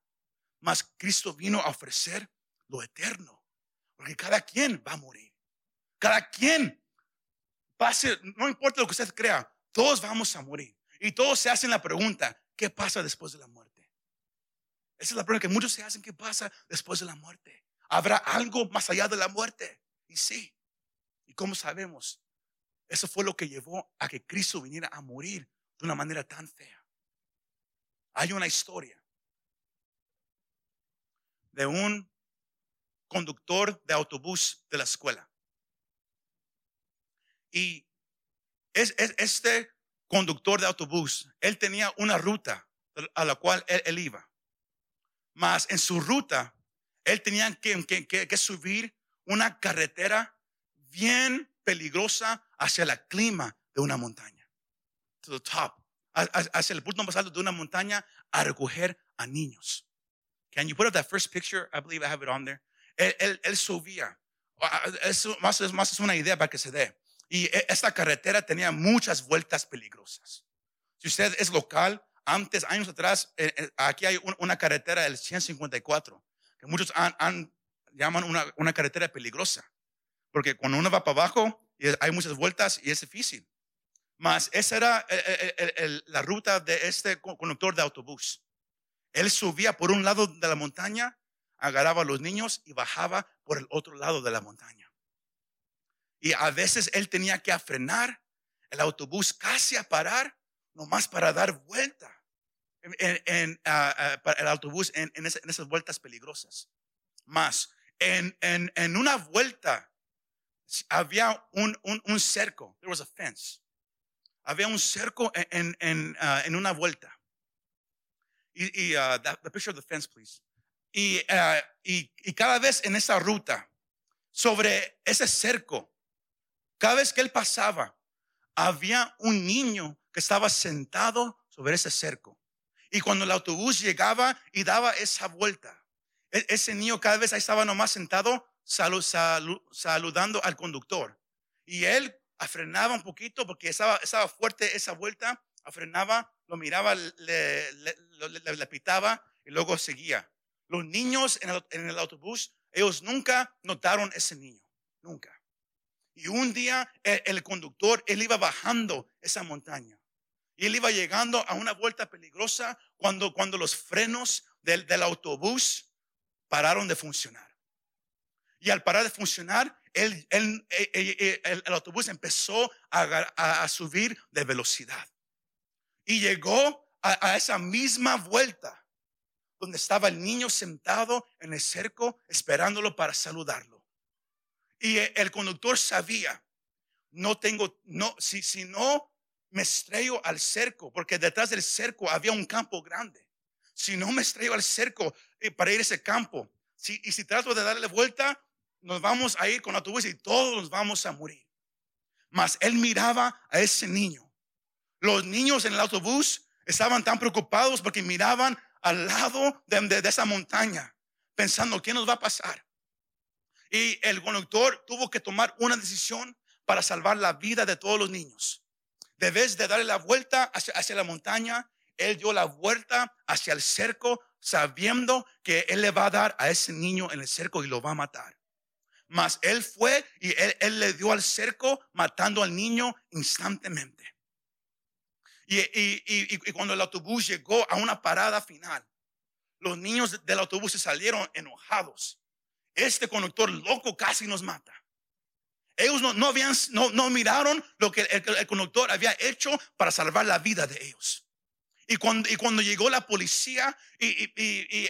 [0.61, 2.31] Mas Cristo vino a ofrecer
[2.69, 3.45] lo eterno.
[3.97, 5.33] Porque cada quien va a morir.
[5.99, 6.83] Cada quien
[7.77, 10.77] pase, no importa lo que usted crea, todos vamos a morir.
[11.01, 13.91] Y todos se hacen la pregunta, ¿qué pasa después de la muerte?
[14.99, 17.65] Esa es la pregunta que muchos se hacen, ¿qué pasa después de la muerte?
[17.89, 19.83] ¿Habrá algo más allá de la muerte?
[20.09, 20.55] Y sí.
[21.27, 22.23] ¿Y cómo sabemos?
[22.89, 26.49] Eso fue lo que llevó a que Cristo viniera a morir de una manera tan
[26.49, 26.85] fea.
[28.15, 29.03] Hay una historia
[31.53, 32.11] de un
[33.09, 35.31] conductor de autobús de la escuela.
[37.51, 37.87] Y
[38.73, 39.71] es, este
[40.09, 42.69] conductor de autobús, él tenía una ruta
[43.15, 44.31] a la cual él, iba.
[45.35, 46.55] Mas en su ruta,
[47.05, 50.39] él tenía que, que subir una carretera
[50.77, 54.36] bien peligrosa hacia la clima de una montaña.
[55.27, 55.75] To the top.
[56.15, 59.87] Hacia el punto más alto de una montaña a recoger a niños.
[60.53, 61.69] Can you put up that first picture?
[61.75, 62.63] I believe I have it on there.
[62.97, 64.19] Él, él, subía.
[65.03, 66.97] Es más, es más es una idea para que se dé.
[67.29, 70.47] Y e, esta carretera tenía muchas vueltas peligrosas.
[70.97, 76.25] Si usted es local, antes, años atrás, eh, eh, aquí hay una carretera del 154,
[76.59, 77.53] que muchos han,
[77.93, 79.71] llaman una, una carretera peligrosa.
[80.31, 81.69] Porque cuando uno va para abajo,
[82.01, 83.47] hay muchas vueltas y es difícil.
[84.19, 88.43] Mas esa era eh, la ruta de este conductor de autobús.
[89.13, 91.19] Él subía por un lado de la montaña,
[91.59, 94.93] agarraba a los niños y bajaba por el otro lado de la montaña.
[96.21, 98.23] Y a veces él tenía que frenar
[98.71, 100.37] el autobús casi a parar,
[100.75, 102.13] nomás para dar vuelta
[102.83, 106.69] en, ah, ah, el autobús en, esas vueltas peligrosas.
[107.25, 108.37] Más, en,
[108.97, 109.91] una vuelta
[110.89, 113.61] había un, un, cerco, there was a fence.
[114.47, 117.13] Había un cerco en, ah, una vuelta.
[118.55, 120.41] Y, y uh, the, picture of the fence, please.
[120.93, 123.69] Y, uh, y, y cada vez en esa ruta,
[124.31, 125.93] sobre ese cerco,
[126.79, 127.97] cada vez que él pasaba,
[128.55, 132.39] había un niño que estaba sentado sobre ese cerco.
[132.91, 135.85] Y cuando el autobús llegaba y daba esa vuelta,
[136.31, 141.19] e, ese niño cada vez ahí estaba nomás sentado saludando al conductor.
[141.65, 147.73] Y él frenaba un poquito porque estaba, estaba fuerte esa vuelta frenaba, lo miraba, le,
[147.73, 150.31] le, pitaba y luego seguía.
[150.69, 154.63] Los niños en el, autobús, ellos nunca notaron ese niño,
[155.03, 155.33] nunca.
[156.15, 159.99] Y un día el, conductor, él iba bajando esa montaña.
[160.57, 165.93] Y él iba llegando a una vuelta peligrosa cuando, cuando los frenos del, del autobús
[166.49, 167.47] pararon de funcionar.
[168.59, 170.67] Y al parar de funcionar, el, el,
[171.43, 173.03] el, autobús empezó a,
[173.63, 175.09] a, subir de velocidad.
[176.05, 178.85] Y llegó a, esa misma vuelta
[179.59, 183.83] donde estaba el niño sentado en el cerco esperándolo para saludarlo.
[184.79, 186.45] Y el conductor sabía,
[187.13, 189.11] no tengo, no, si, si no
[189.49, 193.27] me estrello al cerco, porque detrás del cerco había un campo grande.
[193.73, 197.25] Si no me estrello al cerco eh, para ir a ese campo, si, y si
[197.25, 198.39] trato de darle vuelta,
[198.87, 201.47] nos vamos a ir con autobús y todos vamos a morir.
[202.31, 204.27] Mas él miraba a ese niño
[205.01, 210.95] los niños en el autobús estaban tan preocupados porque miraban al lado de, esa montaña,
[211.35, 212.65] pensando, ¿qué nos va a pasar?
[213.71, 218.11] Y el conductor tuvo que tomar una decisión para salvar la vida de todos los
[218.11, 218.65] niños.
[219.17, 223.55] De vez de darle la vuelta hacia, hacia la montaña, él dio la vuelta hacia
[223.55, 227.65] el cerco, sabiendo que él le va a dar a ese niño en el cerco
[227.65, 228.36] y lo va a matar.
[229.09, 234.15] Mas él fue y él, le dio al cerco, matando al niño instantáneamente.
[235.47, 238.85] Y, cuando el autobús llegó a una parada final,
[239.61, 242.21] los niños del autobús se salieron enojados.
[242.75, 244.73] Este conductor loco casi nos mata.
[245.77, 250.27] Ellos no, no, habían, no, no miraron lo que el, conductor había hecho para salvar
[250.27, 251.27] la vida de ellos.
[251.87, 254.33] Y cuando, y cuando llegó la policía y,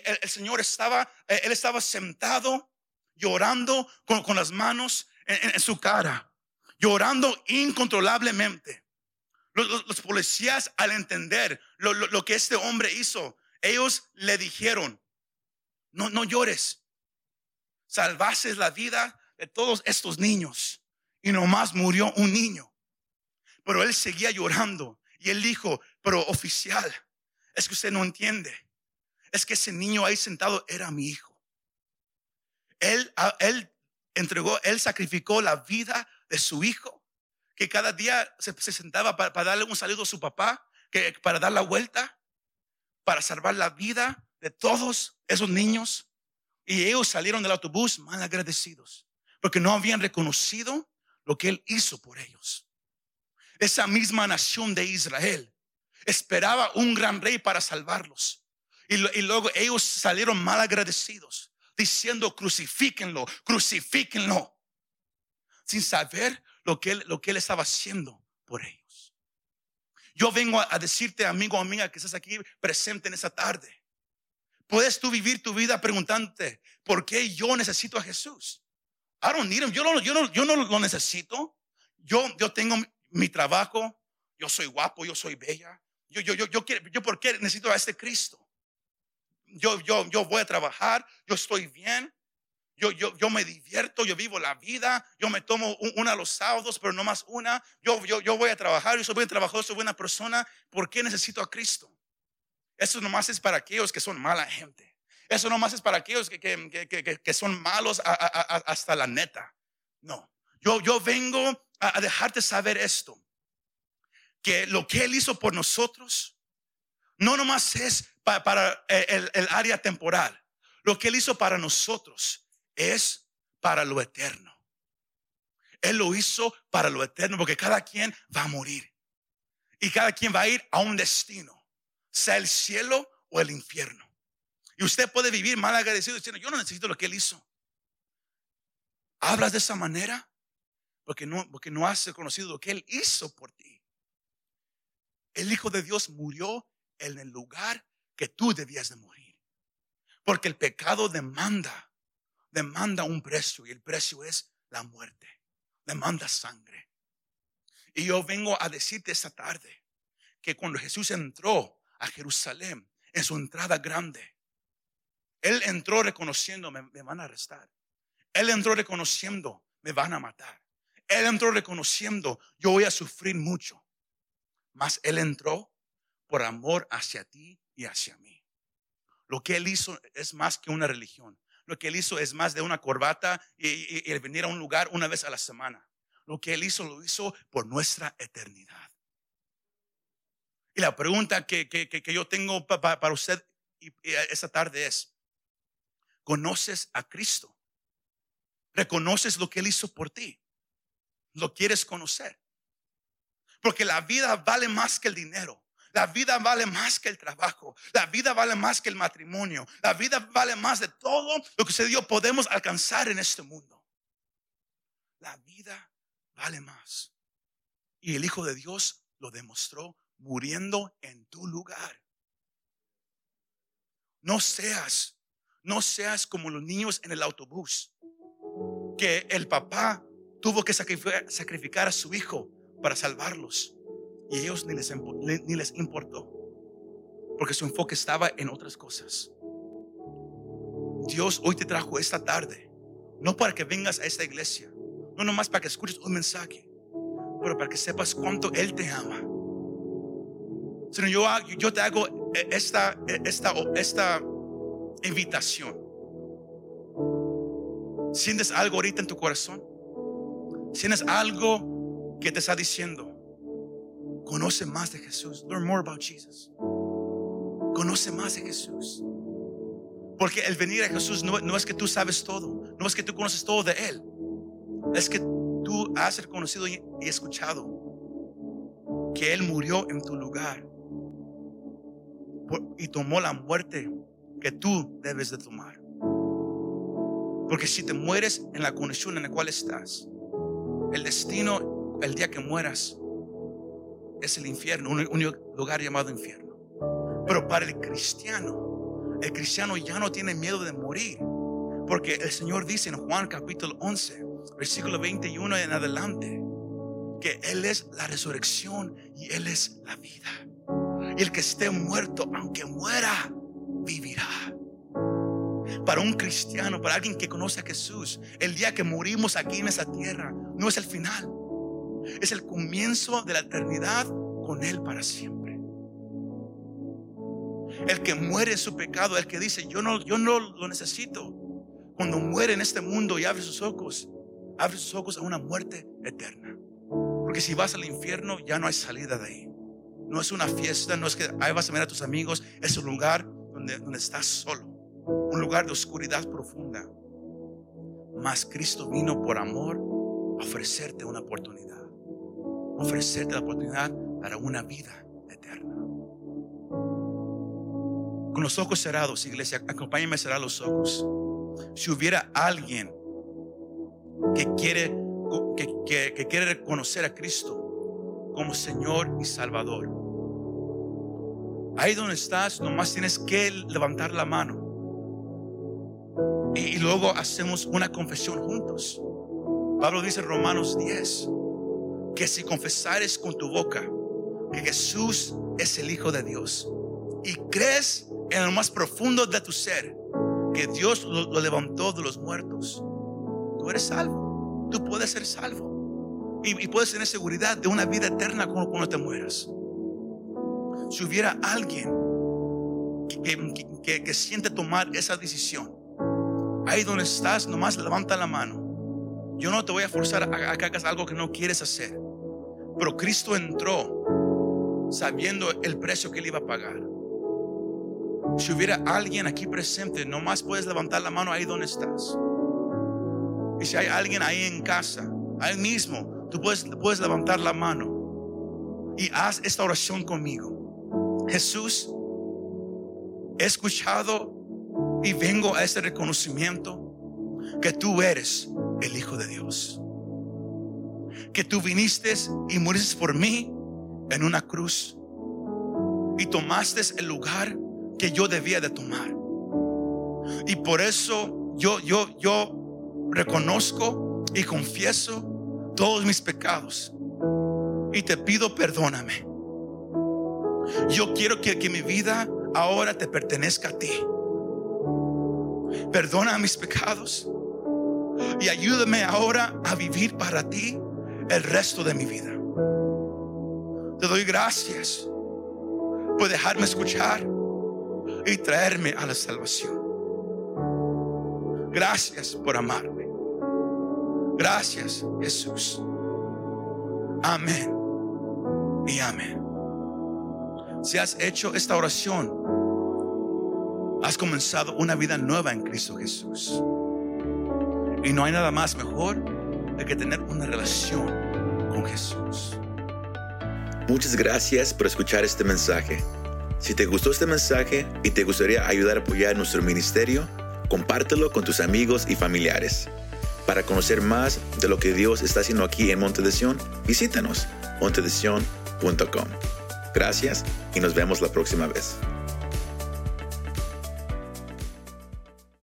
[0.05, 2.71] el, Señor estaba, eh, él estaba sentado
[3.17, 6.33] llorando con, las manos en su cara,
[6.79, 8.85] llorando incontrolablemente.
[9.55, 15.01] Los, policías al entender lo, que este hombre hizo, ellos le dijeron,
[15.93, 16.85] no, no llores,
[17.87, 20.83] salvases la vida de todos estos niños.
[21.23, 22.73] Y nomás murió un niño.
[23.65, 26.95] Pero él seguía llorando y él dijo, pero oficial,
[27.55, 28.55] es que usted no entiende.
[29.33, 31.36] Es que ese niño ahí sentado era mi hijo.
[32.81, 33.13] Él,
[34.15, 37.03] entregó, él sacrificó la vida de su hijo
[37.57, 41.53] que cada día se, sentaba para, darle un saludo a su papá, que para dar
[41.53, 42.19] la vuelta,
[43.03, 46.11] para salvar la vida de todos esos niños.
[46.67, 49.07] Y ellos salieron del autobús mal agradecidos,
[49.41, 50.91] porque no habían reconocido
[51.25, 52.69] lo que él hizo por ellos.
[53.59, 55.53] Esa misma nación de Israel
[56.05, 58.45] esperaba un gran rey para salvarlos.
[58.89, 64.59] Y luego ellos salieron mal agradecidos, diciendo, crucifíquenlo, crucifíquenlo,
[65.65, 69.15] sin saber lo que él, lo que él estaba haciendo por ellos.
[70.15, 73.83] Yo vengo a, decirte, amigo o amiga, que estás aquí presente en esa tarde.
[74.67, 78.63] Puedes tú vivir tu vida preguntándote, ¿por qué yo necesito a Jesús?
[79.23, 79.73] I don't need him.
[79.73, 81.57] Yo no, yo no, yo no lo necesito.
[81.99, 82.77] Yo, yo tengo
[83.11, 84.01] mi trabajo.
[84.39, 85.81] Yo soy guapo, yo soy bella.
[86.09, 88.46] Yo, yo, yo, yo, quiero, yo, ¿por qué necesito a este Cristo?
[89.47, 92.13] Yo, yo, yo voy a trabajar, yo estoy bien,
[92.77, 96.79] yo, yo, yo me divierto, yo vivo la vida, yo me tomo una los sábados,
[96.79, 97.63] pero no más una.
[97.81, 100.47] Yo, yo, yo voy a trabajar, yo soy buen trabajador, soy buena persona.
[100.69, 101.91] ¿Por qué necesito a Cristo?
[102.77, 104.95] Eso nomás es para aquellos que son mala gente.
[105.29, 109.55] Eso nomás es para aquellos que, que, que, que son malos hasta la neta.
[110.03, 110.31] No,
[110.61, 113.23] yo, yo vengo a, dejarte saber esto.
[114.43, 116.36] Que lo que Él hizo por nosotros
[117.19, 120.43] no nomás es para, el, el área temporal.
[120.83, 123.27] Lo que Él hizo para nosotros es
[123.61, 124.57] para lo eterno.
[125.81, 128.93] Él lo hizo para lo eterno porque cada quien va a morir.
[129.79, 131.67] Y cada quien va a ir a un destino,
[132.11, 134.09] sea el cielo o el infierno.
[134.77, 137.45] Y usted puede vivir mal agradecido diciendo, yo no necesito lo que Él hizo.
[139.21, 140.29] Hablas de esa manera
[141.05, 143.83] porque no, porque no has reconocido lo que Él hizo por ti.
[145.35, 146.67] El Hijo de Dios murió
[146.99, 147.85] en el lugar
[148.15, 149.37] que tú debías de morir.
[150.25, 151.91] Porque el pecado demanda,
[152.51, 155.29] demanda un precio y el precio es la muerte.
[155.85, 156.91] Demanda sangre.
[157.95, 159.85] Y yo vengo a decirte esta tarde
[160.43, 164.37] que cuando Jesús entró a Jerusalén, en su entrada grande,
[165.41, 167.71] él entró reconociendo, me, van a arrestar.
[168.33, 170.61] Él entró reconociendo, me van a matar.
[171.09, 173.83] Él entró reconociendo, yo voy a sufrir mucho.
[174.73, 175.73] Mas Él entró
[176.27, 178.45] por amor hacia ti y hacia mí.
[179.29, 181.39] Lo que Él hizo es más que una religión.
[181.67, 185.09] Lo que Él hizo es más de una corbata y, venir a un lugar una
[185.09, 185.89] vez a la semana.
[186.25, 188.91] Lo que Él hizo lo hizo por nuestra eternidad.
[190.75, 191.69] Y la pregunta que,
[192.07, 193.45] yo tengo para usted
[194.05, 195.17] esta tarde es,
[196.23, 197.57] conoces a Cristo.
[198.73, 200.41] Reconoces lo que Él hizo por ti.
[201.33, 202.41] Lo quieres conocer.
[203.61, 205.66] Porque la vida vale más que el dinero.
[205.97, 207.75] La vida vale más que el trabajo.
[207.95, 209.67] La vida vale más que el matrimonio.
[209.83, 213.83] La vida vale más de todo lo que se dio podemos alcanzar en este mundo.
[215.21, 215.91] La vida
[216.35, 217.15] vale más.
[217.99, 222.03] Y el Hijo de Dios lo demostró muriendo en tu lugar.
[224.21, 225.17] No seas
[225.63, 227.93] no seas como los niños en el autobús,
[228.97, 230.05] que el papá
[230.43, 232.49] tuvo que sacrificar a su hijo
[232.81, 233.76] para salvarlos.
[234.31, 234.93] Y ellos ni les,
[235.47, 236.29] ni les importó,
[237.39, 239.31] porque su enfoque estaba en otras cosas.
[241.07, 242.69] Dios hoy te trajo esta tarde,
[243.21, 244.71] no para que vengas a esta iglesia,
[245.17, 246.69] no nomás para que escuches un mensaje,
[247.41, 249.21] pero para que sepas cuánto Él te ama.
[250.91, 251.25] Sino yo,
[251.59, 254.23] yo te hago esta, esta, esta
[255.03, 255.77] invitación.
[258.13, 259.63] ¿Sientes algo ahorita en tu corazón?
[260.73, 263.16] ¿Sientes algo que te está diciendo?
[264.27, 265.45] Conoce más de Jesús.
[265.49, 266.51] Learn more about Jesus.
[267.75, 269.03] Conoce más de Jesús.
[270.19, 273.15] Porque el venir a Jesús no, es que tú sabes todo, no es que tú
[273.15, 274.03] conoces todo de Él,
[274.95, 277.69] es que tú has reconocido y escuchado
[279.15, 280.67] que Él murió en tu lugar
[282.79, 283.91] y tomó la muerte
[284.41, 285.81] que tú debes de tomar.
[287.49, 290.09] Porque si te mueres en la condición en la cual estás,
[290.93, 292.99] el destino, el día que mueras,
[294.23, 295.23] es el infierno, un,
[295.57, 296.57] lugar llamado infierno.
[297.27, 301.19] Pero para el cristiano, el cristiano ya no tiene miedo de morir.
[301.87, 304.25] Porque el Señor dice en Juan capítulo 11,
[304.59, 306.43] versículo 21 en adelante,
[307.21, 310.47] que Él es la resurrección y Él es la vida.
[311.17, 313.33] Y el que esté muerto, aunque muera,
[313.85, 314.29] vivirá.
[315.85, 319.69] Para un cristiano, para alguien que conoce a Jesús, el día que morimos aquí en
[319.69, 321.29] esa tierra no es el final,
[322.21, 325.59] es el comienzo de la eternidad con Él para siempre.
[327.89, 331.35] El que muere en su pecado, el que dice, yo no, yo no lo necesito,
[331.97, 334.09] cuando muere en este mundo y abre sus ojos,
[334.59, 336.57] abre sus ojos a una muerte eterna.
[336.89, 339.49] Porque si vas al infierno, ya no hay salida de ahí.
[340.09, 342.77] No es una fiesta, no es que ahí vas a ver a tus amigos, es
[342.77, 346.89] un lugar donde, estás solo, un lugar de oscuridad profunda.
[348.17, 351.76] Mas Cristo vino por amor a ofrecerte una oportunidad,
[352.79, 355.75] ofrecerte la oportunidad para una vida eterna.
[358.33, 361.07] Con los ojos cerrados, iglesia, acompáñenme a cerrar los ojos.
[361.75, 362.93] Si hubiera alguien
[364.35, 364.95] que quiere,
[365.87, 369.97] que, quiere reconocer a Cristo como Señor y Salvador,
[371.79, 374.63] Ahí donde estás, nomás tienes que levantar la mano.
[376.55, 378.99] Y, luego hacemos una confesión juntos.
[379.79, 381.29] Pablo dice en Romanos 10
[382.17, 383.89] que si confesares con tu boca
[384.53, 386.69] que Jesús es el Hijo de Dios
[387.23, 389.97] y crees en lo más profundo de tu ser
[390.55, 392.83] que Dios lo, levantó de los muertos,
[393.59, 394.69] tú eres salvo.
[394.71, 396.41] Tú puedes ser salvo.
[396.43, 399.49] Y, puedes tener seguridad de una vida eterna cuando, cuando te mueras.
[400.91, 401.93] Si hubiera alguien
[403.23, 405.73] que, que, siente tomar esa decisión,
[406.67, 409.35] ahí donde estás, nomás levanta la mano.
[409.39, 412.06] Yo no te voy a forzar a, que hagas algo que no quieres hacer.
[412.79, 416.81] Pero Cristo entró sabiendo el precio que él iba a pagar.
[418.39, 422.19] Si hubiera alguien aquí presente, nomás puedes levantar la mano ahí donde estás.
[423.61, 425.11] Y si hay alguien ahí en casa,
[425.41, 431.25] ahí mismo, tú puedes, puedes levantar la mano y haz esta oración conmigo.
[431.29, 431.91] Jesús,
[433.39, 434.35] he escuchado
[435.03, 436.87] y vengo a este reconocimiento
[437.63, 438.51] que tú eres
[438.83, 439.81] el Hijo de Dios.
[441.37, 442.15] Que tú viniste
[442.49, 443.53] y muriste por mí
[444.11, 444.97] en una cruz
[446.17, 447.55] y tomaste el lugar
[447.99, 449.15] que yo debía de tomar.
[450.47, 456.95] Y por eso yo yo yo reconozco y confieso todos mis pecados
[457.93, 459.27] y te pido perdóname.
[460.89, 463.93] Yo quiero que, que mi vida ahora te pertenezca a ti.
[465.93, 467.29] Perdona mis pecados
[468.41, 470.79] y ayúdame ahora a vivir para ti
[471.31, 472.33] el resto de mi vida.
[474.01, 475.09] Te doy gracias
[476.19, 477.27] por dejarme escuchar
[478.27, 479.85] y traerme a la salvación.
[481.71, 483.07] Gracias por amarme.
[484.39, 485.83] Gracias Jesús.
[487.23, 487.75] Amén
[488.87, 489.47] y amén
[490.87, 492.33] si has hecho esta oración,
[494.03, 496.63] has comenzado una vida nueva en Cristo Jesús.
[498.05, 499.25] Y no hay nada más mejor
[499.77, 501.07] de que tener una relación
[501.71, 502.59] con Jesús.
[503.89, 506.03] Muchas gracias por escuchar este mensaje.
[506.59, 510.27] Si te gustó este mensaje y te gustaría ayudar a apoyar nuestro ministerio,
[510.69, 512.89] compártelo con tus amigos y familiares.
[513.47, 517.47] Para conocer más de lo que Dios está haciendo aquí en Monte de Sion, visítanos
[517.81, 519.29] montedesion.com.
[519.95, 521.97] Gracias y nos vemos la próxima vez.